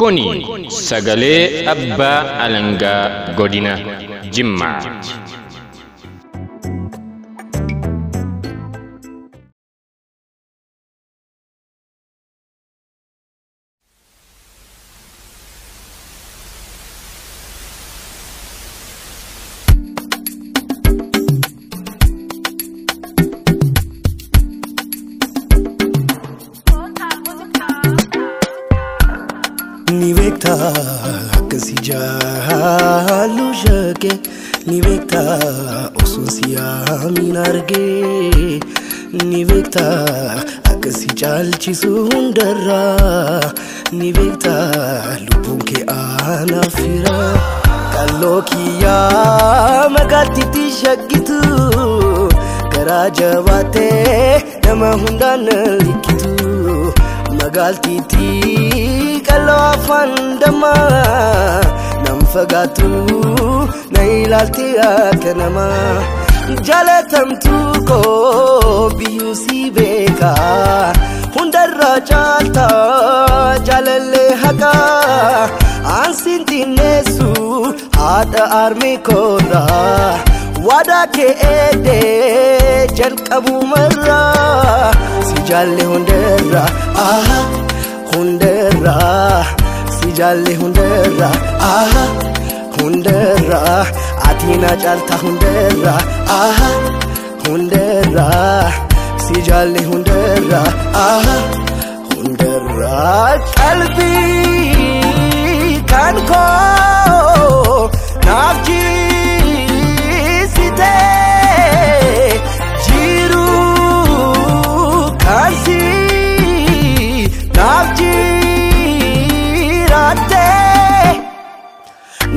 Kuni 0.00 0.26
sagalee 0.88 1.66
abbaa 1.72 2.20
alangaa 2.44 3.34
godina 3.38 3.72
Jimmaati. 4.34 4.88
Magaaltiitti 57.50 58.26
qal'oo 59.28 59.62
afaan 59.74 60.12
dammaa 60.40 61.60
nam 62.04 62.18
fagaatu 62.34 62.90
na 63.94 64.02
ilaalti 64.18 64.66
akka 64.88 65.32
namaa 65.40 65.94
jaalatamtuu 66.68 67.72
koo 67.90 68.90
biyyuu 68.98 69.34
si 69.42 69.58
beeka 69.78 70.30
hundarraa 71.36 71.98
caalta 72.10 72.66
jaalallee 73.70 74.30
haqaa 74.42 75.48
ansiin 75.98 76.42
xinneessu 76.50 77.30
haadha 78.00 78.44
armee 78.62 78.96
koorraa 79.10 80.10
waadaa 80.68 81.06
kee 81.16 81.32
eedee 81.50 82.86
jalqabumarraa 82.98 84.90
si 85.28 85.36
jaalle 85.50 85.84
hundarraa 85.90 86.68
aha 87.04 87.38
hundarraa 88.12 89.38
si 89.96 90.08
jaalle 90.18 90.52
hundarraa 90.60 91.32
aha 91.70 92.04
hundarraa 92.78 93.80
ati 94.30 94.52
na 94.64 94.72
caalta 94.84 95.14
hundarraa 95.24 96.00
aha 96.40 96.70
hundarraa 97.46 98.66
si 99.26 99.36
jaalle 99.48 99.82
hundarraa 99.90 100.68
aha 101.06 101.36
hundarraa 102.14 103.30
qalbii 103.60 105.00
kan 105.94 106.16
koo 106.30 107.78
naaf 108.26 108.56
jiisitee 108.68 108.79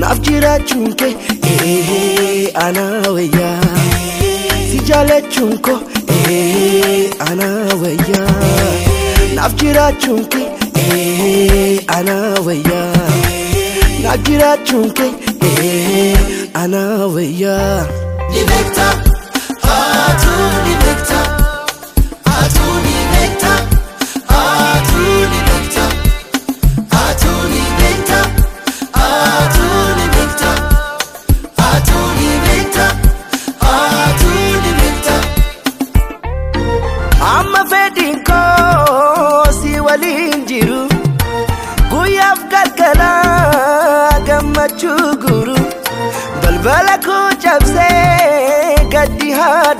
naaf 0.03 0.19
jiraachuun 0.27 0.93
kee 1.01 1.11
ee 1.51 2.51
ana 2.65 2.85
wayyaa 3.15 3.59
si 4.71 4.79
jaalachuun 4.89 5.53
koo 5.67 5.77
ee 6.35 7.09
ana 7.29 7.47
wayyaa 7.83 8.35
naaf 9.39 9.55
jiraachuun 9.63 10.23
kee 10.35 10.47
ee 10.83 11.79
ana 11.97 12.17
wayyaa 12.47 13.09
naaf 14.03 14.19
jiraachuun 14.29 14.89
kee 15.01 15.11
ee 15.49 16.15
ana 16.63 16.81
wayyaa. 17.17 17.77
Gammachuu 44.83 45.15
guru 45.23 45.55
balbala 46.43 46.95
koo 47.05 47.29
cabsee 47.43 48.89
gaddi 48.93 49.31
haa 49.31 49.75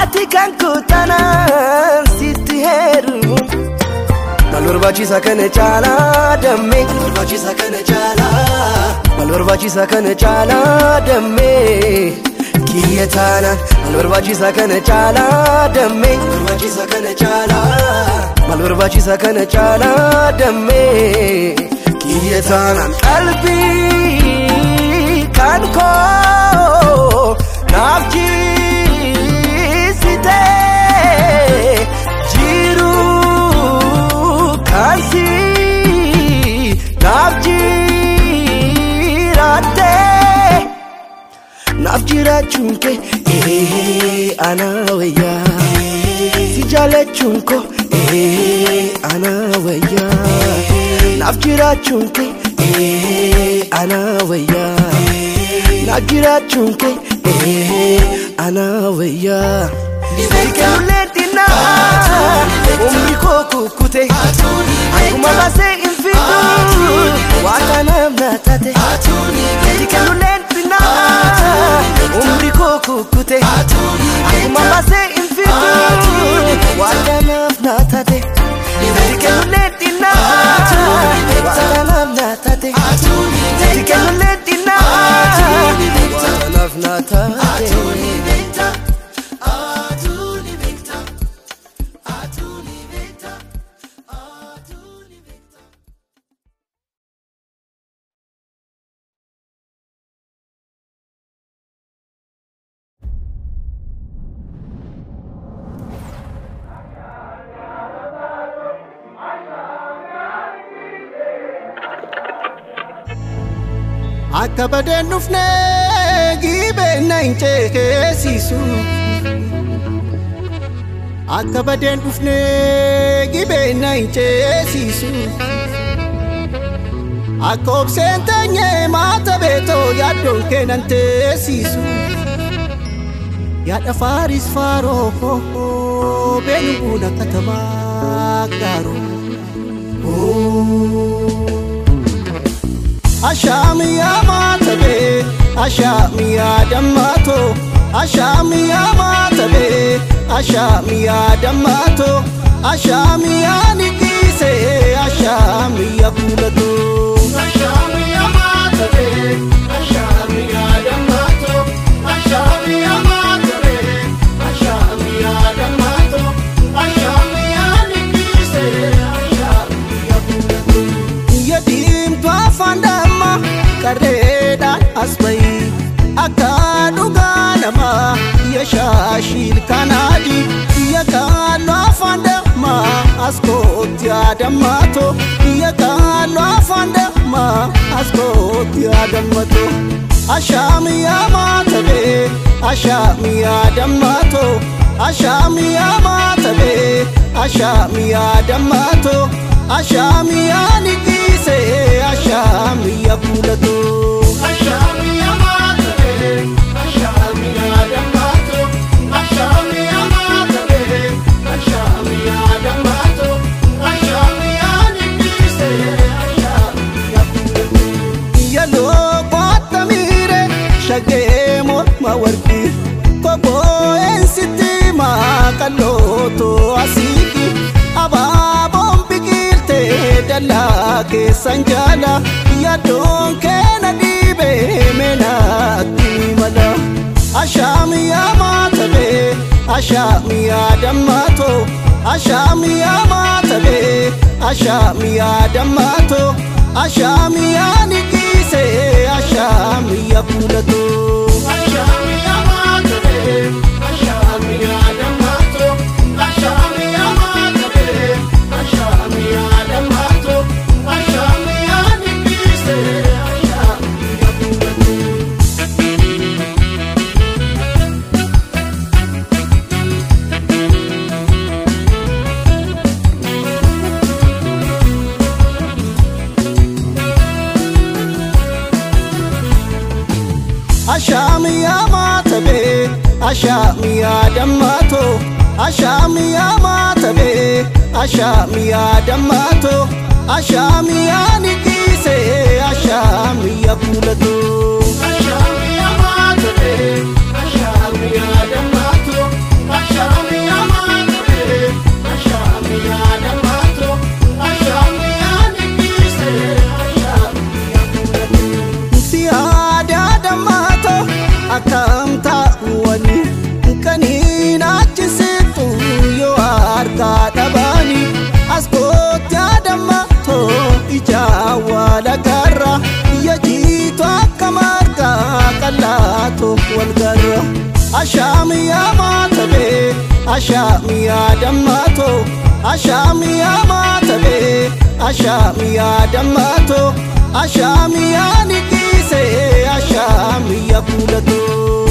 ati 0.00 0.26
kan 0.34 0.50
kutanaan 0.60 2.06
sitti 2.18 2.56
heerumu 2.66 3.36
Mal 4.52 4.64
barbaachisa 4.68 5.20
kana 5.20 5.48
caalaa 5.56 6.36
dammee 6.44 6.84
Mal 6.84 6.98
barbaachisa 7.04 7.52
kana 7.60 7.80
caalaa 7.90 8.86
Mal 9.18 9.28
barbaachisa 9.34 9.86
kana 9.92 10.14
caalaa 10.22 11.00
dammee 11.08 12.12
Kiyya 12.68 13.06
taanaan 13.16 13.58
Mal 13.84 13.94
barbaachisa 13.96 14.52
kana 14.58 14.80
caalaa 14.90 15.68
dammee 15.78 16.16
Mal 16.16 16.28
barbaachisa 16.34 16.86
kana 16.92 17.14
caalaa 17.22 18.48
Mal 18.48 18.58
barbaachisa 18.66 19.16
kana 19.24 19.46
caalaa 19.56 20.32
dammee 20.42 21.75
Kiyya 22.08 22.40
taanaan 22.48 22.92
qalbii 23.04 24.46
kan 25.38 25.62
koo 25.76 27.36
naaf 27.72 28.02
jiisitee 30.26 30.46
jiru 32.32 32.94
kan 34.70 34.98
si 35.10 35.26
naaf 37.04 37.32
jiraattee 39.46 40.56
naaf 41.84 42.00
jiraachuun 42.12 42.74
kee 42.86 42.96
ee 43.36 44.24
ana 44.50 44.68
wayyaa 45.00 45.44
si 46.54 46.62
jaalachuun 46.74 47.38
koo 47.50 47.62
ee 48.00 48.80
ana 49.12 49.32
wayyaa 49.66 50.75
naaf 51.18 51.36
jiraachuun 51.44 52.08
kee 52.16 52.30
ee 52.78 53.62
ana 53.80 53.98
wayyaa 54.30 54.70
naaf 55.86 56.02
jiraachuun 56.12 56.74
kee 56.82 56.94
ee 57.52 58.00
ana 58.46 58.64
wayyaa. 58.98 59.68
Sikelule 60.32 61.00
dina 61.14 61.44
umri 62.88 63.16
koo 63.24 63.40
kukkute 63.52 64.02
akkuma 64.20 65.32
basee 65.40 65.72
hin 65.82 65.94
fidu 66.02 66.86
waaqa 67.46 67.78
namna 67.90 68.30
taate. 68.48 68.72
Sikelule 69.64 70.32
dina 70.54 70.80
umri 72.22 72.50
koo 72.58 72.78
kukkute 72.86 73.40
akkuma 73.52 74.64
basee 74.72 75.04
hin 75.14 75.28
fidu 75.36 76.80
waaqa 76.82 77.16
namna 77.30 77.74
taate. 77.94 78.22
Sikelule 79.08 79.62
dina 79.96 80.12
waaqa 81.44 81.84
namna 81.90 82.28
taate. 82.44 82.70
Sikelule 83.60 84.30
dina 84.46 84.76
waaqa 84.92 86.32
namna 86.54 86.94
taate. 87.10 88.45
Akka 114.42 114.66
badeen 114.72 115.10
dhufnee 115.10 116.36
giibeenna 116.42 117.18
hin 117.24 117.34
ceekeessisu. 117.42 118.58
Akka 121.38 121.62
badeen 121.68 122.00
dhufnee 122.04 123.26
gibeenna 123.32 123.90
hin 123.98 124.08
ceesisu 124.16 125.12
akka 127.50 127.72
obseen 127.80 128.22
teenyee 128.28 128.88
maata 128.94 129.34
beetoo 129.42 129.86
yaaddoon 130.00 130.42
keenan 130.52 130.82
teessisu 130.92 131.82
yaada 133.70 133.94
faaris 134.00 134.46
faaroo 134.54 135.34
beenuun 136.46 137.04
akka 137.10 137.26
tamaa 137.34 138.48
gaaroo. 138.60 139.02
Ashaamiyaa 143.22 144.22
maatabee 144.26 145.24
ashaamiyaa 145.64 146.64
dammaatoo 146.70 147.54
ashaamiyaa 148.02 148.94
maatabee 148.98 150.00
ashaamiyaa 150.38 151.36
dammaatoo 151.42 152.22
ashaamiyaa 152.72 153.74
niqiisee 153.74 154.96
ashaamiyaa 155.06 156.10
kuulatoo. 156.10 157.18
As 175.02 175.12
bahi 175.22 175.54
akka 176.24 176.50
dhugaa 176.96 177.56
namaa 177.62 178.16
biyya 178.38 178.64
shaashiil 178.72 179.58
kanaadi 179.70 180.38
biyya 180.74 181.02
kaalloo 181.12 181.78
afaan 181.90 182.22
damma 182.26 182.74
as 183.26 183.36
kootti 183.46 184.06
yaadammato 184.12 185.06
biyya 185.42 185.70
kaalloo 185.82 186.46
afaan 186.58 186.94
damma 186.98 187.44
as 188.00 188.08
kootti 188.18 188.80
yaadammato. 188.88 189.64
Ashaamiyaa 190.36 191.24
maatabee 191.34 192.16
ashaamiyaa 192.70 193.64
dammato 193.76 194.44
ashaamiyaa 195.08 195.92
maatabee 196.06 197.06
ashaamiyaa 197.44 198.34
dammato 198.48 199.14
ashaamiyaa 199.78 200.80
niqiisee 200.86 202.02
ashaamiyaa 202.12 203.16
kuulatoo. 203.26 203.85
Maqallootoo 226.26 226.74
asiiki 226.82 227.46
abaaboon 228.04 228.98
biqiltee 229.08 230.24
dallaa 230.28 231.04
keessan 231.10 231.64
jaala 231.70 232.12
yaaddoon 232.62 233.36
keena 233.44 233.90
dhiibee 234.00 234.92
meenaatti 234.98 236.34
mala. 236.40 236.68
Ashaamiyaa 237.42 238.34
maatabee 238.40 239.36
ashaamiyaa 239.76 240.70
dammaatoo 240.82 241.58
ashaamiyaa 242.14 243.06
maatabee 243.12 244.12
ashaamiyaa 244.50 245.48
dammaatoo 245.54 246.34
ashaamiyaa 246.84 247.86
niqiisee 247.86 249.08
ashaamiyaa 249.18 250.22
kuulatoo. 250.22 251.30
Ashaamiyaa 251.56 252.40
maatabee 252.50 253.38
ashaamiyaa 253.90 254.88
ashaamiyaa 283.36 284.28
dammaatoo 284.36 285.10
ashaamiyaa 285.64 286.52
maatabee 286.66 287.66
ashaamiyaa 288.02 289.00
dammaatoo 289.08 289.82
ashaamiyaa 290.36 291.38
niqiisee 291.44 292.62
ashaamiyaa 292.70 293.76
kuulatoo. 293.82 294.80
Ashaamiyaa 295.10 295.92
maatabee 296.04 296.88
ashaamiyaa 297.42 298.42
dammaatoo 298.54 299.26
ashaamiyaa 299.80 300.64
maatabee 300.72 301.60
ashaamiyaa 302.14 303.12
dammaatoo 303.26 303.94
ashaamiyaa 304.50 305.44
dhabaani 317.36 318.02
as 318.56 318.64
kootti 318.74 319.36
adammaatoo 319.36 320.50
ijaa 320.98 321.54
walagarra 321.70 322.72
biyya 323.10 323.36
jiitu 323.46 324.04
akka 324.04 324.50
margaa 324.58 325.52
qallaatoo 325.62 326.54
walgarra. 326.78 327.40
Ashaamiyaa 328.00 328.88
maatabee 328.98 329.94
ashaamiyaa 330.36 331.28
dammaatoo 331.42 332.16
ashaamiyaa 332.72 333.60
maatabee 333.70 334.70
ashaamiyaa 335.08 336.00
dammaatoo 336.14 336.88
ashaamiyaa 337.42 338.44
niqiisee 338.50 339.68
ashaamiyaa 339.76 340.82
kuulatoo. 340.90 341.88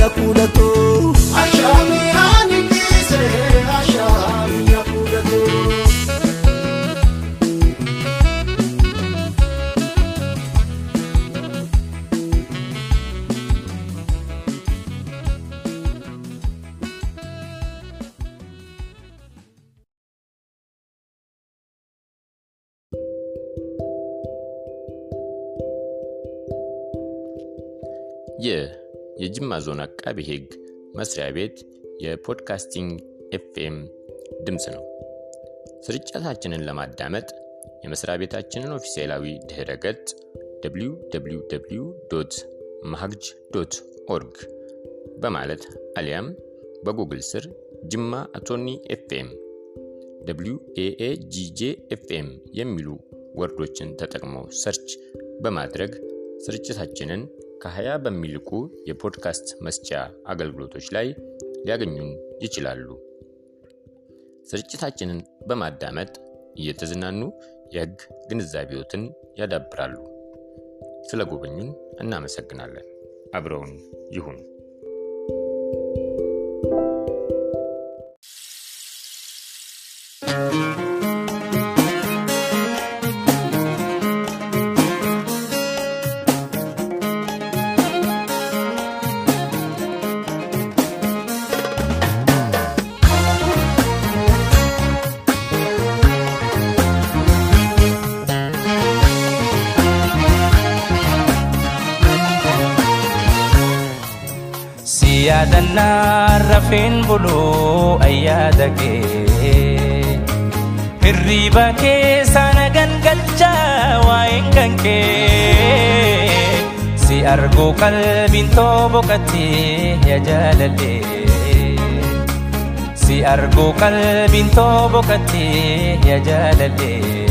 Ashaamiyaa 0.00 0.10
kuulatoo. 0.10 1.12
Ashaamiyaa 1.42 2.44
niqiisee 2.48 3.64
ashaamiyaa 3.78 4.84
kuulatoo. 4.84 5.70
ይህ 28.46 28.64
የጅማ 29.20 29.58
ዞን 29.58 29.80
አቃቢ 29.80 30.18
ሕግ 30.28 30.46
መስሪያ 30.94 31.26
ቤት 31.30 31.56
የፖድካስቲንግ 32.00 32.92
ኤፍኤም 33.34 33.76
ድምፅ 34.42 34.64
ነው። 34.74 34.84
ስርጭታችንን 35.80 36.64
ለማዳመጥ 36.68 37.28
የመስሪያ 37.84 38.14
ቤታችንን 38.16 38.74
ኦፊሴላዊ 38.74 39.24
ድኅረ 39.48 39.70
ገጽ 39.84 40.08
www 40.64 41.84
ማህግጅ 42.84 43.24
ዶት 43.54 43.74
ኦርግ 44.08 44.36
በማለት 45.20 45.62
አሊያም 45.98 46.28
በጉግል 46.84 47.20
ስር 47.22 47.44
ጅማ 47.88 48.12
አቶኒ 48.34 48.66
ኤፍኤም 48.90 49.28
ኤኤጂጄ 50.78 51.60
ኤፍኤም 51.90 52.28
የሚሉ 52.52 52.88
ወርዶችን 53.34 53.94
ተጠቅመው 53.94 54.44
ሰርች 54.62 54.88
በማድረግ 55.40 55.92
ስርጭታችንን 56.38 57.22
ከ20 57.60 57.96
በሚልቁ 58.04 58.48
የፖድካስት 58.88 59.48
መስጫ 59.60 59.90
አገልግሎቶች 60.26 60.86
ላይ 60.96 61.08
ሊያገኙን 61.64 62.10
ይችላሉ። 62.42 62.86
ስርጭታችንን 64.50 65.18
በማዳመጥ 65.48 66.12
እየተዝናኑ 66.56 67.20
የሕግ 67.74 67.98
ግንዛቤዎትን 68.30 69.02
ያዳብራሉ። 69.40 69.96
ስለ 71.10 71.22
ጎበኙን 71.24 71.70
እናመሰግናለን። 72.00 72.88
አብረውን 73.34 73.74
ይሁኑ። 74.12 74.38
thank 80.22 80.69
yaadannaa 105.50 106.38
rafeen 106.50 106.94
buluu 107.06 107.98
ayyaada 108.06 108.68
kee 108.78 110.20
Hirriba 111.04 111.64
keessa 111.80 112.42
na 112.56 112.66
gangalchaa 112.76 113.98
waa'een 114.08 114.46
kan 114.56 114.72
kee 114.82 116.30
Si 117.04 117.16
arguu 117.32 117.72
qalbiin 117.82 118.48
too 118.56 118.88
boqattee 118.94 119.98
yaa 120.10 120.20
jaalalee 120.28 121.00
Si 123.02 123.16
arguu 123.34 123.72
qalbiin 123.82 124.50
too 124.58 124.88
boqattee 124.94 125.98
yaa 126.10 126.20
jaalalee 126.28 127.26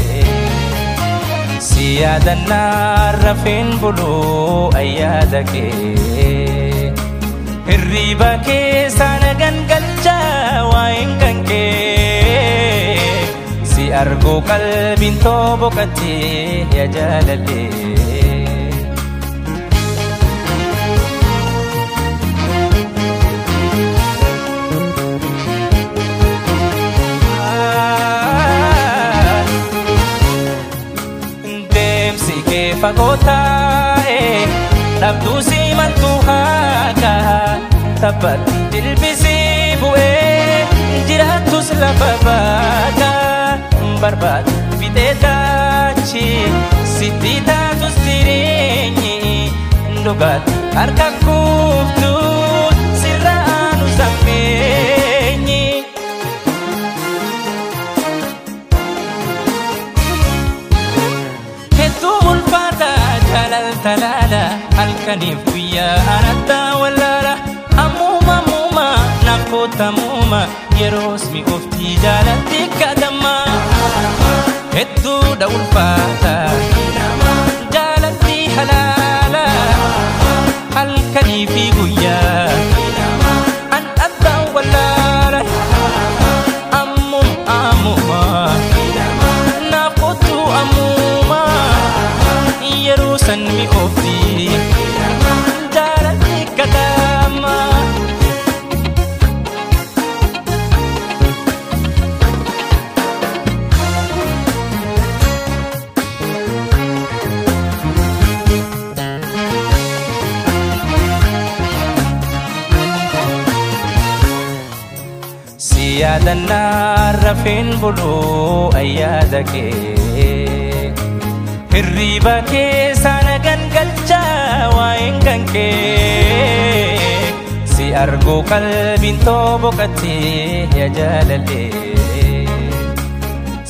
Si 1.70 1.88
yaadannaa 2.02 3.12
rafeen 3.24 3.70
buluu 3.82 4.72
ayyaada 4.82 5.42
kee 5.54 6.49
Hirriba 7.70 8.30
keessa 8.48 9.08
na 9.24 9.32
gangalchaa 9.42 10.64
waa'een 10.72 11.12
kan 11.22 11.38
kee 11.50 12.98
Si 13.72 13.84
arguu 14.02 14.38
qalbiin 14.50 15.16
too 15.26 15.44
boqattee 15.62 16.66
yaa 16.78 16.88
jaalalee 16.96 17.68
Deemsi 31.74 32.36
kee 32.50 32.68
fagoo 32.82 33.16
taa'e 33.26 34.20
dhabduu 35.02 35.40
si 35.50 35.59
taphatti 38.02 38.58
dilbisii 38.74 39.78
bu'ee 39.82 40.60
jiraattus 41.10 41.70
lafa 41.82 42.12
baata 42.26 43.10
barbaadu 44.04 44.54
fixee 44.80 45.12
daachi 45.24 46.26
sitti 46.96 47.34
taatus 47.50 47.96
jireenyi 48.06 49.16
dhugaatti 50.06 50.56
harka 50.78 51.08
kuuftu 51.26 52.12
sirraanu 53.02 53.88
sammeenyi. 54.00 55.62
hedduu 61.80 62.16
ulfaata 62.32 62.90
jaalaltalaala 63.32 64.44
halkaniif 64.80 65.40
guyyaa 65.52 65.96
anattaa 66.18 66.66
ammuma 66.84 66.99
nakkootamuuma 69.60 70.42
yeroos 70.80 71.24
mi 71.32 71.42
oftii 71.56 71.96
jaalatti 72.04 72.60
kadamma 72.80 73.34
hedduudha 74.76 75.48
ulfaata 75.56 76.34
jaalatti 77.76 78.38
halaala 78.56 79.44
halkanii 80.76 81.46
fi 81.54 81.66
guyyaa 81.80 82.39
rafeen 117.90 117.96
buluu 117.98 118.70
ayyaada 118.80 119.42
kee 119.52 120.94
Hirriba 121.74 122.36
keessa 122.52 123.14
na 123.26 123.36
gangalchaa 123.46 124.70
waa'een 124.78 125.18
kan 125.26 125.42
kee 125.54 126.98
Si 127.74 127.86
arguu 128.04 128.42
qalbiin 128.52 129.18
too 129.26 129.58
boqattee 129.64 130.68
yaa 130.80 130.90
jaalalee 130.98 131.70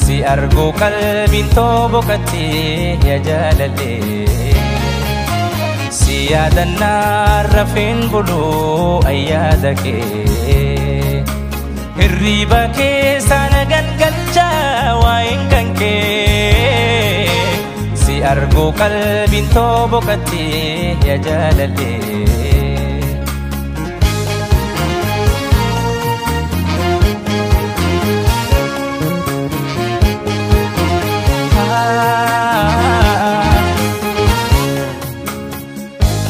Si 0.04 0.16
arguu 0.34 0.72
qalbiin 0.82 1.50
too 1.56 1.90
boqattee 1.94 2.98
yaa 3.08 3.20
jaalalee 3.28 4.26
Si 6.00 6.18
yaadannaa 6.32 7.44
rafeen 7.56 8.00
buluu 8.12 9.04
ayyaada 9.12 9.74
kee 9.84 11.24
Hirriba 12.00 12.62
keessa 12.78 13.09
Qalbiin 18.80 19.48
too 19.56 19.88
boqattee 19.92 20.98
yaa 21.08 21.18
jaalalee 21.26 21.98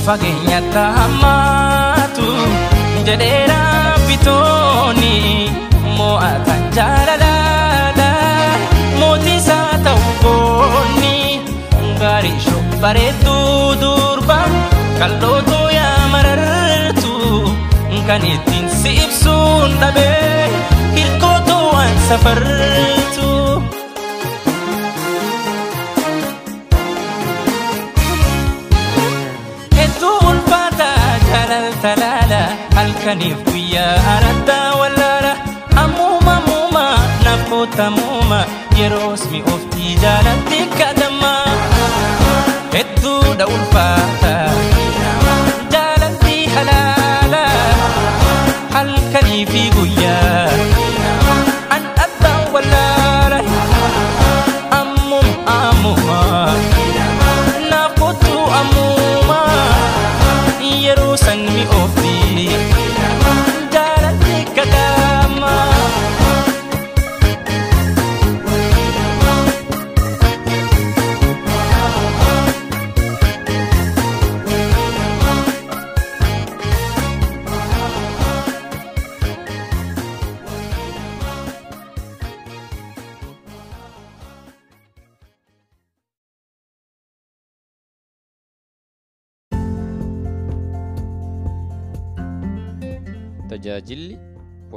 Fageenyatti 0.05 0.83
hammaatu 0.97 2.27
jedheera 3.07 3.59
bitooni 4.07 5.13
mo'atan 5.97 6.61
jaalalaadha 6.77 8.09
mootii 8.99 9.37
isaa 9.41 9.73
ta'u 9.85 10.13
goonni 10.23 10.98
shoo 12.45 12.61
bareedduu 12.81 13.75
durba 13.81 14.39
kallootuu 14.99 15.67
yaa 15.77 16.07
marartu 16.13 17.13
kan 18.07 18.23
ittiin 18.33 18.67
si 18.81 18.91
ibsuun 19.05 19.71
dhabee 19.81 20.49
hirkootuu 20.95 21.65
waan 21.73 21.97
safartu. 22.09 23.29
hedduu 29.77 30.15
ulfaata 30.29 30.89
jaalaltalaala 31.31 32.41
halkaniif 32.77 33.39
guyyaa 33.49 33.93
anattaa 34.15 34.67
wallaala 34.81 35.33
oftii 39.55 39.95
jaalatti 40.05 40.59
kadamma 40.79 40.98
hedduudha 43.39 43.55
ulfaata 43.55 44.31
jaalatti 45.73 46.35
halaala 46.55 47.43
halkanii 48.73 49.45
fi 49.51 49.61
guyyaa 49.75 49.88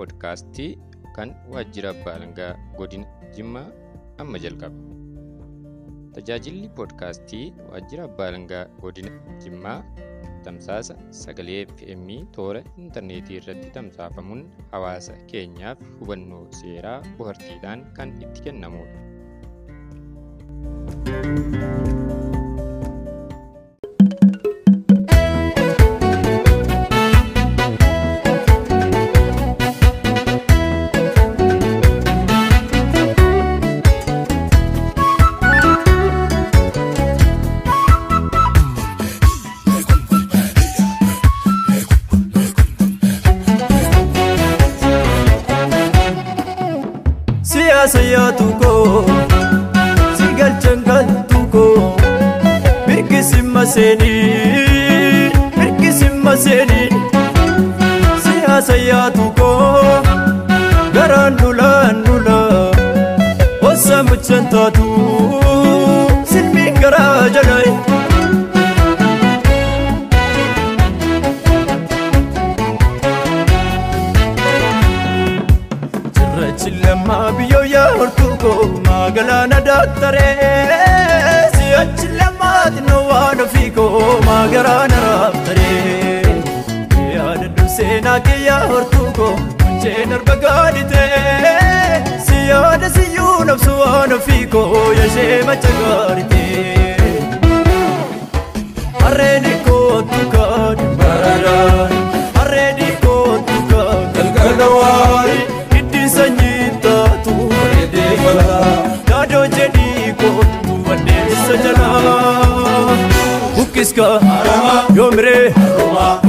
poodkaastii 0.03 0.71
kan 1.17 1.31
waajjira 1.55 1.91
abbaa 1.95 2.15
alangaa 2.19 2.53
godina 2.79 3.07
Jimmaa 3.37 3.67
amma 4.23 4.39
jalqaba. 4.45 4.79
Tajaajilli 6.15 6.69
poodkaastii 6.79 7.45
waajjira 7.71 8.05
abbaa 8.09 8.27
alangaa 8.33 8.65
godina 8.83 9.13
Jimmaa 9.45 9.77
tamsaasa 10.47 10.95
sagalee 11.21 11.61
FM 11.77 12.09
toora 12.39 12.63
intarneetii 12.85 13.39
irratti 13.43 13.71
tamsaafamuun 13.79 14.43
hawaasa 14.75 15.15
keenyaaf 15.33 15.79
hubannoo 16.01 16.45
seeraa 16.61 16.99
bohaartiidhaan 17.19 17.87
kan 17.99 18.17
itti 18.27 18.41
kennamudha. 18.49 18.99
Daaktaree 80.01 81.51
si'achi 81.57 82.09
lammaati 82.19 82.81
na 82.89 82.97
waan 83.09 83.41
ofiiko 83.45 83.85
magaraana 84.27 84.99
raabtaree 85.05 86.35
yaadadhu 87.17 87.69
seenaa 87.77 88.19
kee 88.27 88.39
yaa 88.47 88.61
hortuuko 88.73 89.29
munceen 89.65 90.13
arba 90.19 90.37
gaaditee 90.45 92.03
si 92.29 92.37
yaada 92.51 92.91
siyyuu 92.97 93.39
nabsu 93.51 93.79
waan 93.81 94.13
ofiiko 94.19 94.63
yashee 95.01 95.43
macha 95.51 95.73
gaaritee 95.81 96.32
yoomiree 114.97 115.53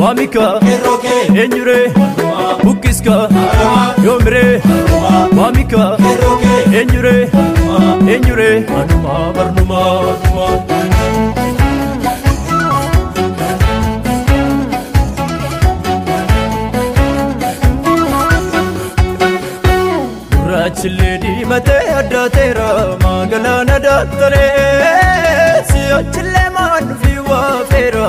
waamika 0.02 0.46
eenyuree 1.42 1.86
bukkiska 2.64 3.18
yoomiree 4.06 4.62
waamika 5.38 5.84
barnumaa 8.74 10.00
anumaa 10.16 10.54
Gurraachillee 20.32 21.16
diimatee 21.24 21.84
addaateera 22.00 22.68
magalaana 23.04 23.78
daaktaree 23.86 25.64
si'achillee 25.72 26.48
maannufi 26.58 27.14
waafeera 27.30 28.06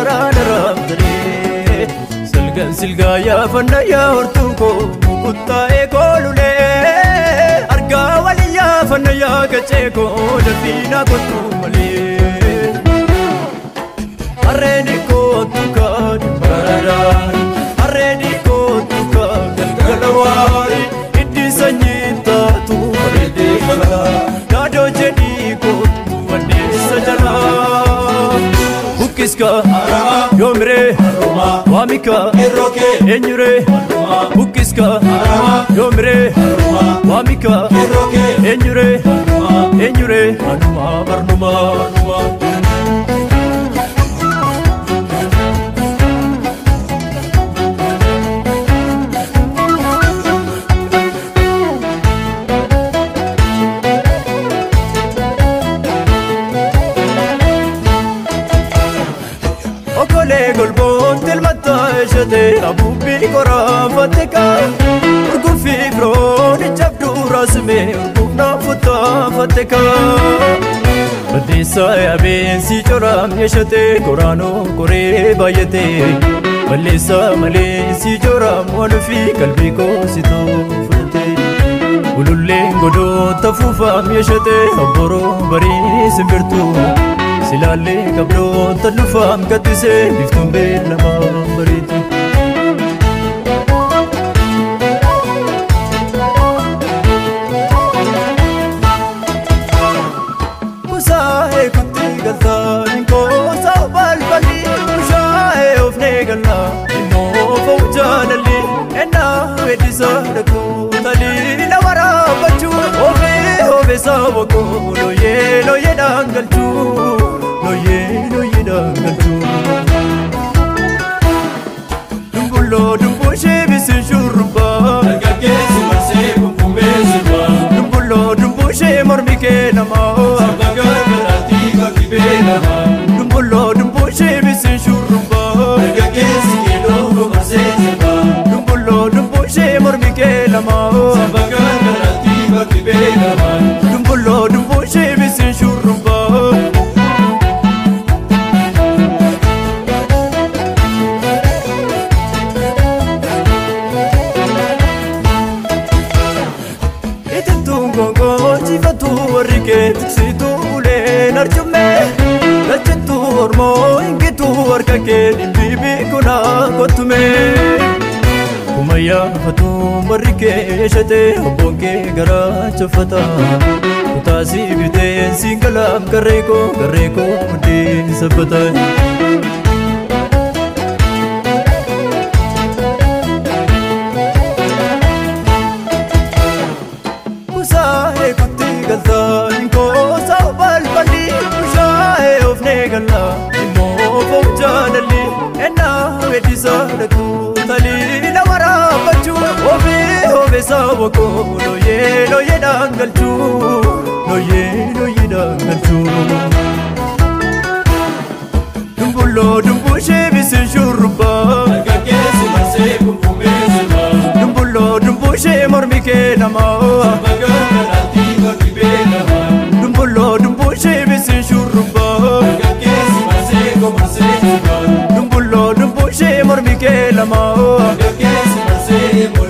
magaraana 0.00 0.42
raabtaree 0.48 1.86
silgan 2.32 2.70
silgaa 2.80 3.16
yaafanna 3.28 3.80
yaa 3.92 4.06
hortuu 4.14 4.50
koo 4.60 4.76
mukuttaa'ee 5.06 5.86
koolulee 5.94 7.66
argaa 7.74 8.22
walii 8.26 8.54
yaafanna 8.58 9.12
yaa 9.22 9.42
gachee 9.52 9.84
koo 9.98 10.40
dalbiinaa 10.46 11.04
kottuu 11.10 11.50
malee 11.60 12.72
harreeni 14.46 14.96
kootu 15.10 15.64
kaadhi 15.78 16.30
baradaan 16.44 17.36
harreeni 17.82 18.32
kootu 18.48 19.04
kaadhi 19.16 19.68
galgala 19.82 20.10
bukkiska 29.20 29.62
yoomiree 30.38 30.96
waamika 31.72 32.32
eenyuree 33.14 33.66
bukkiska 34.36 34.86
yoomiree 35.76 36.32
waamika 37.10 37.68
eenyuree 38.52 38.94
eenyuree 39.86 40.28
anumaa 40.52 41.04
barnumaa 41.04 41.70
coraam 73.40 73.44
yeeshate 73.44 74.04
koraanoo 74.06 74.64
koree 74.78 75.34
baay'ate 75.40 75.84
balleessaa 76.70 77.28
malee 77.42 77.94
si 78.02 78.12
coraam 78.24 78.66
waan 78.78 78.94
ofii 78.98 79.26
qalbii 79.38 79.70
koositoo 79.78 80.56
fudhate 80.86 81.24
ululleen 82.20 82.72
godoota 82.82 83.52
fuufaam 83.60 84.10
yeeshate 84.16 84.56
obboroo 84.84 85.32
barii 85.52 86.10
simbirtuu 86.18 86.68
silaallee 87.50 88.02
qabdoota 88.18 88.90
dhufaam 88.98 89.48
gaddisee 89.52 90.00
biftuun 90.18 90.52
beellamaa 90.56 91.46
bareedu. 91.56 91.99
Boqoo 114.34 114.94
looyee 115.00 115.62
looyee 115.66 115.94
dhaangalchuu 116.00 116.84
looyee 117.64 118.28
looyee 118.34 118.62
dhaangalchuu. 118.68 119.40
Dumbulloo 122.34 122.96
dumbushee 123.02 123.66
bisin 123.70 124.02
shurrubbaa. 124.08 125.02
Dargaggeessi 125.06 125.80
marsee 125.90 126.28
kumkumee 126.40 126.96
sirbaa 127.10 127.48
Dumbulloo 127.76 128.28
dumbushee 128.42 129.02
mormi 129.10 129.36
kee 129.44 129.72
namaa. 129.78 130.14
Sabba 130.40 130.68
gargaraatti 130.78 131.60
bakki 131.80 132.06
beekamaa 132.12 132.84
Dumbulloo 133.18 133.68
dumbushee 133.78 134.36
bisin 134.46 134.78
shurrubbaa. 134.86 135.76
Dargaggeessi 135.82 136.56
keeloo 136.66 137.28
marsee 137.34 137.66
sirbaa 137.80 138.18
Dumbulloo 138.50 139.04
dumbushee 139.16 139.72
mormi 139.86 140.12
kee 140.20 140.36
namaa 140.56 140.88
kumayyaafatu 169.30 170.08
barri 170.08 170.32
kee 170.40 170.88
shatee 170.94 171.38
obboon 171.48 171.76
kee 171.82 172.12
garaa 172.16 172.70
choffata 172.78 173.20
kutaasii 174.14 174.74
biteen 174.80 175.34
siin 175.42 175.60
galaaf 175.60 176.10
garree 176.12 176.42
koo 176.42 176.64
garree 176.80 177.08
koo 177.18 177.30
muddeen 177.52 178.14
sabbata. 178.20 178.60
Looyee 204.30 204.92
looyeedhaan 204.98 205.58
galchuu. 205.66 206.04
Dumbulloo 208.98 209.62
dumbushee 209.66 210.30
bisiin 210.34 210.68
shurrubbaa. 210.74 211.66
Dargaggeessi 211.70 212.46
marsee 212.54 212.98
kumkumee 213.04 213.60
sirba. 213.74 214.04
Dumbulloo 214.40 215.00
dumbushee 215.06 215.68
mormi 215.74 216.00
kee 216.08 216.36
namaa. 216.36 217.18
Dumbulloo 219.82 220.38
dumbushee 220.44 221.00
bisiin 221.10 221.42
shurrubbaa. 221.50 222.16
Dargaggeessi 222.42 223.20
marsee 223.30 223.70
komarsee 223.80 224.34
sirba. 224.40 224.76
Mormi 229.36 229.49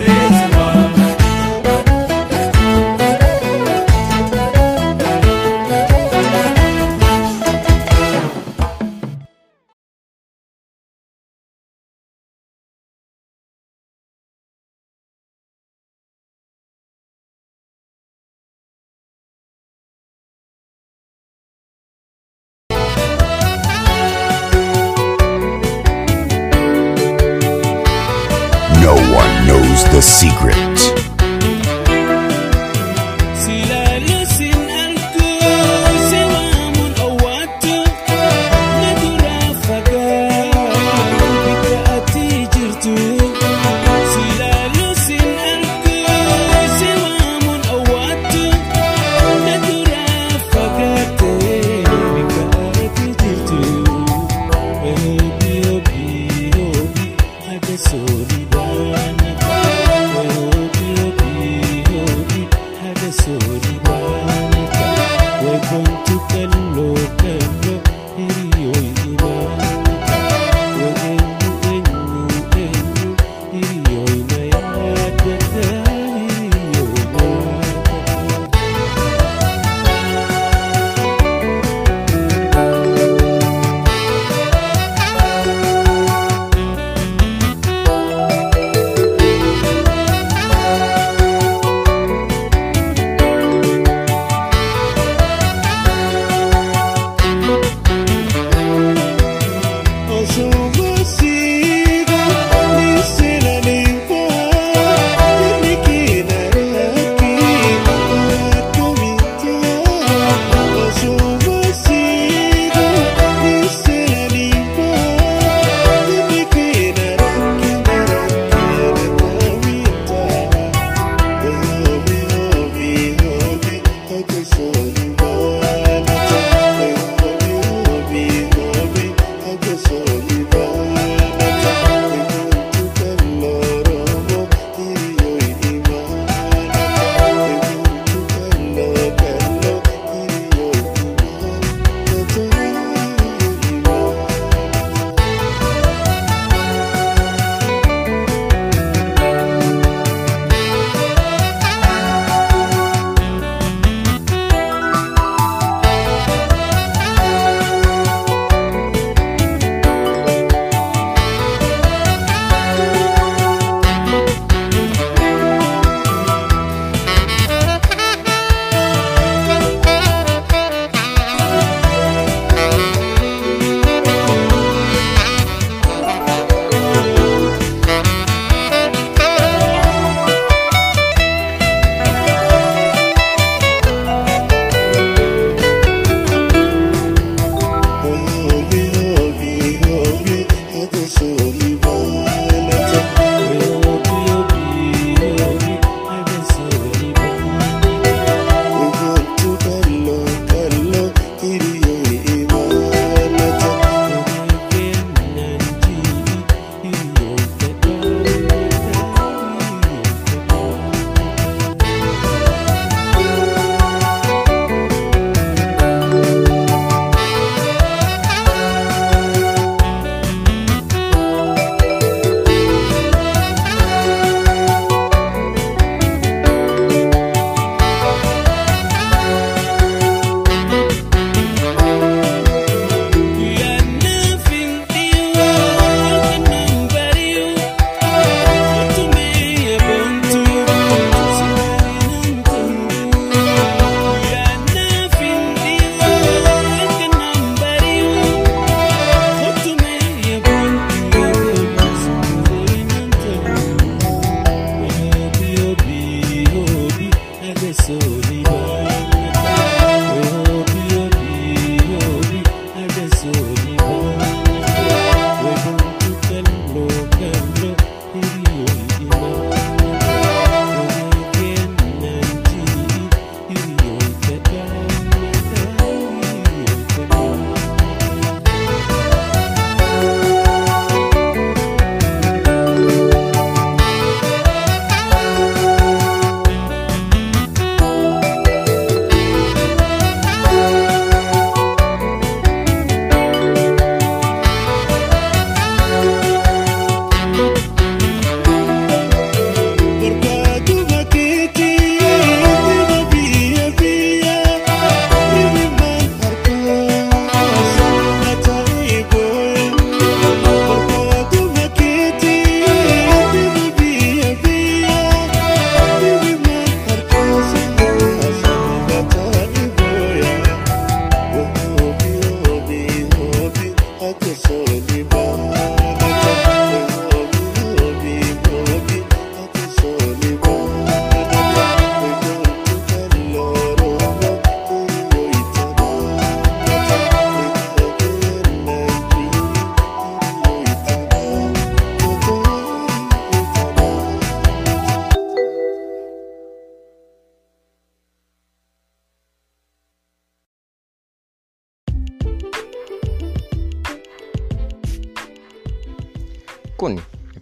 secret. 30.30 30.69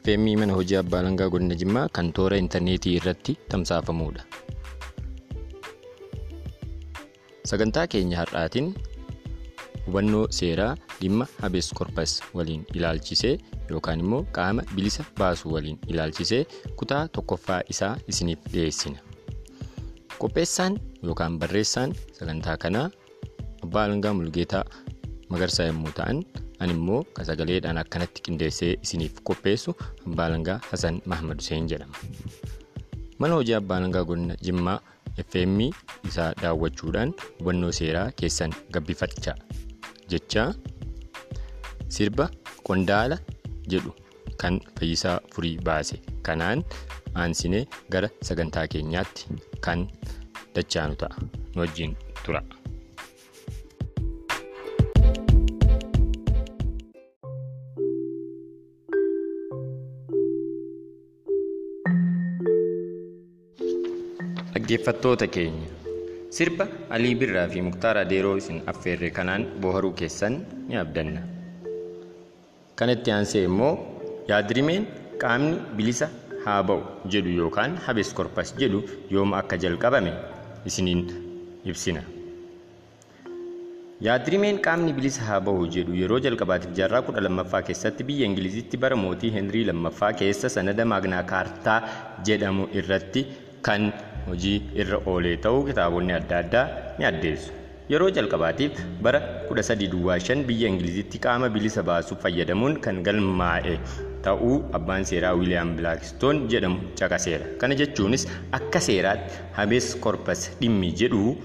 FM 0.09 0.25
mana 0.41 0.53
hojii 0.57 0.77
abbaa 0.81 0.99
alangaa 1.05 1.29
godina 1.29 1.55
Jimmaa 1.61 1.89
kan 1.97 2.13
toora 2.13 2.37
intarneetii 2.43 2.95
irratti 2.99 3.33
tamsaafamudha. 3.49 4.23
Sagantaa 7.51 7.87
keenya 7.95 8.17
har'aatiin 8.23 8.71
hubannoo 9.87 10.23
seeraa 10.39 10.71
dhimma 11.01 11.27
habees 11.43 11.69
korpas 11.81 12.15
waliin 12.35 12.65
ilaalchisee 12.75 13.35
yookaan 13.71 14.01
immoo 14.05 14.23
qaama 14.39 14.63
bilisa 14.75 15.05
baasuu 15.19 15.53
waliin 15.55 15.79
ilaalchisee 15.93 16.43
kutaa 16.77 17.03
tokkoffaa 17.09 17.61
isaa 17.75 17.97
isiniif 18.09 18.39
dhiyeessina. 18.53 18.99
Qopheessaan 20.19 20.81
yookaan 21.05 21.39
barreessaan 21.39 21.95
sagantaa 22.19 22.57
kanaa 22.57 22.91
abbaa 23.63 23.85
alangaa 23.85 24.15
mulgeetaa 24.21 24.65
magarsaa 25.29 25.67
yommuu 25.73 25.93
ta'an 26.01 26.25
ani 26.61 26.73
immoo 26.79 27.01
sagaleedhaan 27.29 27.79
akkanatti 27.83 28.23
qindeessee 28.29 28.73
isiniif 28.85 29.21
qopheessu 29.31 29.75
abbaa 30.07 30.27
alangaa 30.31 30.59
Hasan 30.71 31.01
Mahmad 31.13 31.39
Hussein 31.43 31.69
jedhama. 31.73 31.95
Mana 33.19 33.35
hojii 33.41 33.55
abbaa 33.61 33.77
alangaa 33.83 34.05
godina 34.11 34.37
Jimmaa 34.49 34.79
FM 35.29 35.61
isaa 36.09 36.33
daawwachuudhaan 36.43 37.13
hubannoo 37.39 37.73
seeraa 37.79 38.11
keessan 38.21 38.53
gabbifachaa 38.77 39.35
jechaa 40.13 40.49
sirba 41.97 42.27
qondaala 42.69 43.19
jedhu 43.75 43.93
kan 44.43 44.61
fayyisaa 44.79 45.17
furii 45.35 45.57
baase 45.71 45.97
kanaan 46.29 46.63
aansinee 47.23 47.65
gara 47.95 48.09
sagantaa 48.29 48.67
keenyaatti 48.75 49.27
kan 49.67 49.81
dachaanu 50.55 50.95
ta'a 51.03 51.17
nu 51.55 51.61
wajjin 51.63 51.97
tura. 52.25 52.43
Dhaggeeffattoota 64.69 65.27
keenya 65.33 65.65
sirba 66.37 66.65
Alii 66.93 67.15
Birraa 67.21 67.49
fi 67.49 67.61
Muktaar 67.65 67.97
Adeeroo 68.05 68.37
isin 68.37 68.59
affeerre 68.73 69.09
kanaan 69.19 69.47
boharuu 69.65 69.93
keessan 70.01 70.35
ni 70.69 70.77
abdanna. 70.77 71.23
Kanatti 72.77 73.11
aansee 73.15 73.45
immoo 73.49 73.71
yaadrimeen 74.29 74.85
qaamni 75.23 75.57
bilisa 75.79 76.11
haa 76.45 76.59
ba'u 76.71 76.83
jedhu 77.15 77.33
yookaan 77.41 77.79
habees 77.87 78.11
korpas 78.19 78.53
jedhu 78.61 78.83
yooma 79.15 79.39
akka 79.41 79.57
jalqabame 79.65 80.13
isiniin 80.73 81.01
ibsina. 81.65 82.03
Yaadrimeen 84.09 84.61
qaamni 84.69 84.93
bilisa 84.99 85.25
haa 85.31 85.41
ba'u 85.49 85.65
jedhu 85.79 85.97
yeroo 86.03 86.21
jalqabaatiif 86.29 86.77
jaarraa 86.81 87.03
kudha 87.09 87.25
lammaffaa 87.29 87.63
keessatti 87.71 88.05
biyya 88.11 88.29
Ingilizitti 88.33 88.77
bara 88.85 88.97
mootii 89.07 89.33
Henrii 89.39 89.65
lammaffaa 89.73 90.13
keessa 90.21 90.53
sanada 90.59 90.85
maagnaa 90.95 91.25
kaartaa 91.33 91.81
jedhamu 92.31 92.69
irratti 92.83 93.25
kan 93.63 93.89
hojii 94.33 94.57
irra 94.83 94.99
oolee 95.13 95.37
ta'uu 95.47 95.63
kitaabonni 95.71 96.13
adda 96.19 96.39
addaa 96.43 96.67
ni 96.99 97.05
addeessu. 97.11 97.53
Yeroo 97.93 98.11
jalqabaatiif 98.17 98.81
bara 99.05 99.21
1325 99.51 100.43
biyya 100.49 100.69
Ingilizitti 100.73 101.19
qaama 101.27 101.49
bilisa 101.55 101.83
baasuuf 101.91 102.21
fayyadamuun 102.25 102.75
kan 102.87 102.99
galmaa'e 103.07 103.77
ta'uu 104.27 104.57
abbaan 104.79 105.05
seeraa 105.11 105.33
Wiiliyaam 105.39 105.71
Bilaakistoon 105.79 106.43
jedhamu 106.55 106.79
caqaseera. 107.01 107.47
Kana 107.61 107.75
jechuunis 107.81 108.27
akka 108.59 108.81
seeraatti 108.89 109.41
habees 109.59 109.89
korpas 110.07 110.43
dhimmi 110.61 110.91
jedhu 111.03 111.37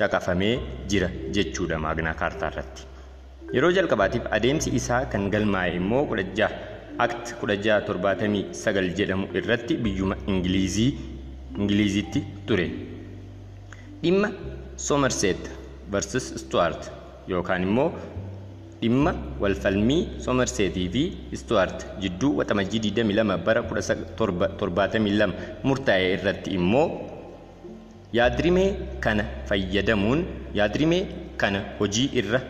caqafamee 0.00 0.54
jira 0.92 1.08
jechuudha 1.38 1.78
maagnaa 1.86 2.14
kaartaa 2.20 2.50
irratti. 2.54 2.82
Yeroo 3.56 3.72
jalqabaatiif 3.78 4.30
adeemsi 4.38 4.70
isaa 4.80 5.00
kan 5.14 5.26
galmaa'e 5.34 5.74
immoo 5.80 6.04
16 6.12 6.52
akt 7.06 7.34
1679 7.42 8.94
jedhamu 9.00 9.26
irratti 9.40 9.76
biyyuma 9.86 10.16
Ingilizii 10.34 10.90
Ingilizitti 11.58 12.20
ture. 12.46 12.66
Dhimma 14.02 14.28
Somerset 14.76 15.38
vs 15.92 16.34
Stuart 16.42 16.90
yookaan 17.28 17.62
immoo 17.62 17.92
dhimma 18.80 19.12
walfalmii 19.40 20.18
Somersetii 20.24 20.88
fi 20.94 21.02
Stuart 21.36 21.86
jidduu 22.02 22.36
waxamajjii 22.38 22.80
22 22.90 23.36
bara 23.46 23.62
1772 23.62 25.28
murtaa'e 25.68 26.08
irratti 26.16 26.50
immoo 26.58 26.86
yaadrimee 28.18 28.68
kana 29.04 29.24
fayyadamuun 29.50 30.24
yaadrimee 30.60 31.02
kana 31.42 31.60
hojii 31.78 32.08
irra 32.22 32.40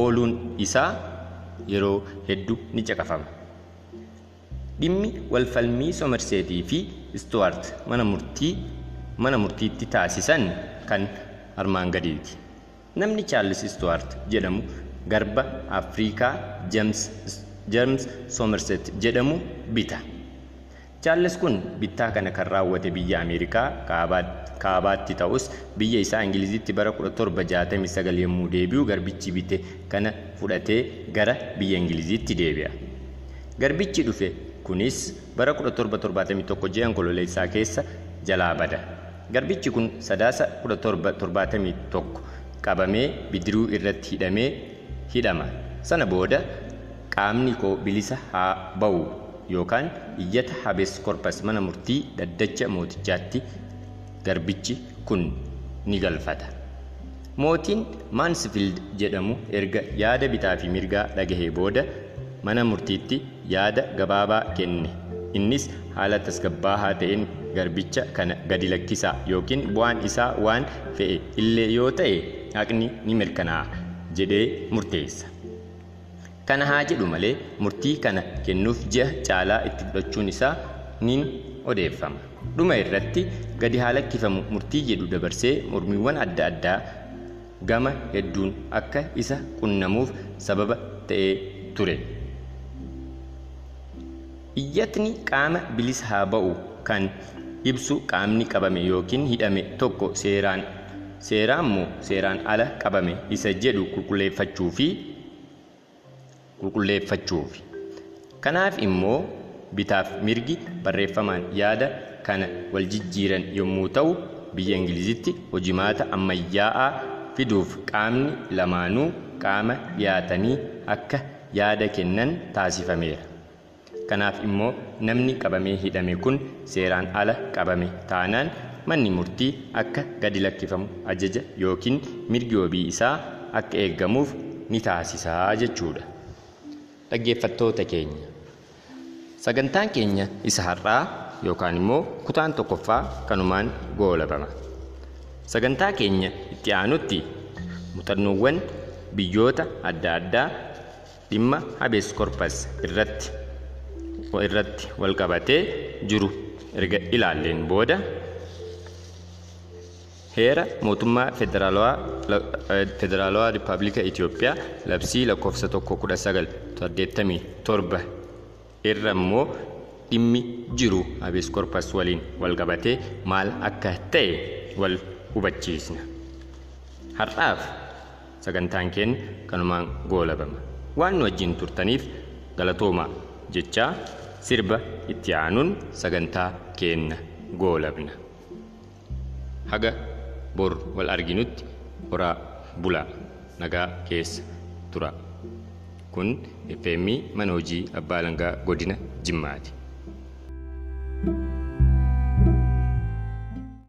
ooluun 0.00 0.32
isaa 0.66 0.88
yeroo 1.72 1.96
hedduu 2.28 2.56
ni 2.72 2.82
caqafama. 2.82 3.26
Dhimmi 4.80 5.10
walfalmii 5.30 5.92
Somersetii 5.92 6.62
fi 6.70 6.78
Stuart 7.22 7.74
mana 7.88 8.04
murtii 8.04 8.56
mana 9.18 9.38
murtiitti 9.38 9.86
taasisan 9.86 10.48
kan 10.88 11.06
armaan 11.56 11.90
gadiiti. 11.94 12.34
Namni 12.96 13.22
Chaarlis 13.30 13.62
Stuart 13.74 14.16
jedhamu 14.32 14.62
garba 15.08 15.44
Afriikaa 15.70 16.32
James 16.70 18.08
Somerset 18.28 18.90
jedhamu 19.00 19.38
bita. 19.74 19.98
Chaarlis 21.02 21.36
kun 21.38 21.60
bittaa 21.80 22.10
kana 22.10 22.30
kan 22.30 22.46
raawwate 22.46 22.90
biyya 22.90 23.20
Ameerikaa 23.20 23.66
kaabaatti 24.58 25.14
ta'us 25.14 25.50
biyya 25.78 26.00
isaa 26.00 26.22
Ingilizitti 26.24 26.72
bara 26.72 26.90
1769 26.90 28.18
yommuu 28.24 28.48
deebi'u 28.54 28.84
garbichi 28.90 29.30
bite 29.32 29.60
kana 29.88 30.12
fudhatee 30.40 30.80
gara 31.12 31.36
biyya 31.58 31.78
Ingilizitti 31.78 32.34
deebi'a. 32.34 32.70
Garbichi 33.60 34.02
dhufe 34.02 34.32
kunis 34.66 34.98
bara 35.38 35.52
1771 35.60 36.68
ji'a 36.76 36.86
onkololeessaa 36.90 37.46
keessa 37.56 37.82
jalaa 38.28 38.54
bada. 38.60 38.78
Garbichi 39.34 39.70
kun 39.76 39.86
sadaasa 40.08 40.44
1771 40.64 42.22
qabamee 42.66 43.06
bidiruu 43.32 43.66
irratti 43.76 44.10
hidhamee 44.14 44.48
hidhama. 45.14 45.46
Sana 45.82 46.06
booda 46.12 46.40
qaamni 47.16 47.52
koo 47.62 47.76
bilisa 47.86 48.16
haa 48.32 48.52
ba'u 48.82 49.00
yookaan 49.54 49.90
iyyata 50.24 50.54
habees 50.64 50.92
korpas 51.06 51.42
mana 51.48 51.60
murtii 51.68 52.00
daddacha 52.18 52.68
mootichaatti 52.76 53.42
garbichi 54.26 54.76
kun 55.08 55.22
ni 55.86 55.98
galfata. 56.04 56.46
Mootiin 57.42 57.80
Maansfiild 58.18 58.76
jedhamu 59.00 59.34
erga 59.58 59.80
yaada 60.02 60.28
bitaa 60.34 60.56
fi 60.62 60.68
mirgaa 60.76 61.06
dhagahee 61.16 61.50
booda 61.58 61.82
mana 62.48 62.64
murtiitti 62.70 63.16
yaada 63.52 63.82
gabaabaa 63.98 64.42
kenne. 64.58 64.88
Innis 65.38 65.64
haala 65.96 66.18
tasgabbaa'aa 66.26 66.92
ta'een 67.02 67.22
garbicha 67.56 68.02
kana 68.16 68.34
gadi 68.50 68.68
lakkisaa 68.72 69.14
yookiin 69.32 69.62
bu'aan 69.76 70.04
isaa 70.08 70.30
waan 70.46 70.64
fe'e 70.98 71.16
illee 71.42 71.68
yoo 71.76 71.90
ta'e 72.00 72.16
haqni 72.58 72.90
ni 73.06 73.14
mirkanaa'a 73.20 73.66
jedhee 74.18 74.44
murteessa. 74.74 75.26
Kana 76.48 76.64
haa 76.70 76.82
jedhu 76.90 77.06
malee 77.14 77.34
murtii 77.66 77.96
kana 78.06 78.22
kennuuf 78.46 78.80
ji'a 78.94 79.06
caalaa 79.28 79.60
itti 79.68 79.84
fudhachuun 79.90 80.28
isaa 80.34 80.54
ni 81.06 81.14
odeeffama. 81.72 82.18
Dhuma 82.56 82.76
irratti 82.82 83.22
gadi 83.62 83.78
haa 83.82 83.92
lakkifamu 83.98 84.42
murtii 84.54 84.82
jedhu 84.90 85.06
dabarsee 85.14 85.54
mormiiwwan 85.74 86.18
adda 86.24 86.46
addaa 86.50 86.78
gama 87.70 87.92
hedduun 88.14 88.50
akka 88.80 89.04
isa 89.22 89.36
qunnamuuf 89.60 90.10
sababa 90.48 90.76
ta'ee 91.08 91.32
ture. 91.78 91.96
Iyyatni 94.62 95.10
qaama 95.30 95.60
bilisa 95.76 96.06
haa 96.10 96.26
ba'u 96.32 96.52
kan 96.88 97.08
ibsu 97.70 97.94
qaamni 98.10 98.44
qabame 98.52 98.80
yookiin 98.90 99.24
hidhame 99.32 99.62
tokko 99.80 100.06
seeraan 100.20 100.62
seeraan 101.28 101.66
moo 101.74 101.86
seeraan 102.08 102.38
ala 102.52 102.66
qabame 102.82 103.14
isa 103.36 103.50
jedhu 103.64 103.82
qulqulleeffachuu 103.94 104.70
fi 104.78 104.86
qulqulleeffachuufi. 106.60 107.60
Kanaaf 108.44 108.78
immoo 108.86 109.18
bitaaf 109.80 110.08
mirgi 110.28 110.56
barreeffamaan 110.86 111.42
yaada 111.60 111.88
kana 112.26 112.46
wal 112.72 112.86
jijjiiran 112.94 113.44
yommuu 113.58 113.88
ta'u 113.98 114.14
biyya 114.56 114.76
Ingilizitti 114.80 115.34
hojimaata 115.52 116.06
ammayyaa'aa 116.16 116.90
fiduuf 117.36 117.70
qaamni 117.92 118.30
lamaanuu 118.58 119.08
qaama 119.44 119.74
dhiyaatanii 119.98 120.56
akka 120.96 121.18
yaada 121.60 121.88
kennan 121.96 122.30
taasifameera. 122.58 123.33
Kanaaf 124.08 124.36
immoo 124.46 124.72
namni 125.08 125.34
qabamee 125.42 125.76
hidhame 125.82 126.14
kun 126.24 126.36
seeraan 126.72 127.06
ala 127.20 127.34
qabame 127.56 127.86
taanaan 128.10 128.48
manni 128.90 129.10
murtii 129.18 129.50
akka 129.82 130.02
gadi 130.22 130.40
lakkifamu 130.46 130.86
ajaja 131.12 131.42
yookiin 131.62 131.96
mirgi 132.34 132.56
wabii 132.62 132.84
isaa 132.92 133.14
akka 133.60 133.76
eeggamuuf 133.84 134.34
ni 134.70 134.80
taasisaa 134.86 135.56
jechuudha. 135.62 136.02
Dhaggeeffattoota 137.10 137.84
keenya 137.92 138.26
sagantaan 139.44 139.88
keenya 139.96 140.26
isa 140.50 140.62
har'aa 140.68 141.00
yookaan 141.46 141.76
immoo 141.80 142.02
kutaan 142.26 142.52
tokkoffaa 142.58 143.00
kanumaan 143.28 143.70
goolabama. 143.98 144.48
Sagantaa 145.52 145.92
keenya 146.00 146.30
itti 146.56 146.72
aanutti 146.80 147.18
muuxannoowwan 147.94 148.60
biyyoota 149.16 149.64
adda 149.90 150.14
addaa 150.20 150.46
dhimma 151.30 151.58
habees 151.80 152.08
korpas 152.20 152.56
irratti 152.88 153.28
irratti 154.46 154.86
wal 155.02 155.14
qabatee 155.20 155.60
jiru 156.10 156.28
erga 156.80 156.98
ilaalleen 157.16 157.60
booda 157.70 157.96
heera 160.36 160.64
mootummaa 160.86 161.26
federaalawaa 161.40 163.50
rippaabilika 163.56 164.00
Itoophiyaa 164.10 164.56
labsii 164.92 165.24
lakkoofsa 165.30 165.68
tokko 165.74 165.96
kudha 166.02 166.16
sagal 166.24 166.46
saddeettamii 166.80 167.40
torba 167.68 168.00
irra 168.92 169.10
immoo 169.18 169.44
dhimmi 170.10 170.40
jiru 170.80 171.00
habees 171.20 171.48
korpas 171.56 171.86
waliin 171.98 172.20
wal 172.42 172.56
qabatee 172.60 172.96
maal 173.32 173.48
akka 173.68 173.92
ta'e 174.16 174.32
wal 174.82 174.96
hubachiisna. 175.34 176.00
Har'aaf 177.18 177.60
sagantaan 178.44 178.90
keenya 178.90 179.18
kanumaan 179.50 179.86
goolabama. 180.10 180.58
Waan 181.00 181.14
nu 181.18 181.24
wajjin 181.26 181.54
turtaniif 181.60 182.02
galatoomaa 182.58 183.08
jechaa 183.54 183.90
sirba 184.46 184.76
itti 185.12 185.30
aanuun 185.40 185.70
sagantaa 186.00 186.48
keenya 186.78 187.16
goolabna. 187.60 188.12
Haga 189.72 189.90
bor 190.56 190.72
wal 190.96 191.10
arginutti 191.14 191.64
horaa 192.10 192.34
bulaa 192.82 193.06
nagaa 193.62 193.86
keessa 194.08 194.42
tura. 194.92 195.10
Kun 196.14 196.28
FM 196.82 197.06
mana 197.38 197.52
hojii 197.56 197.82
abbaa 198.00 198.20
langaa 198.26 198.52
godina 198.66 198.96
Jimmaati. 199.26 199.70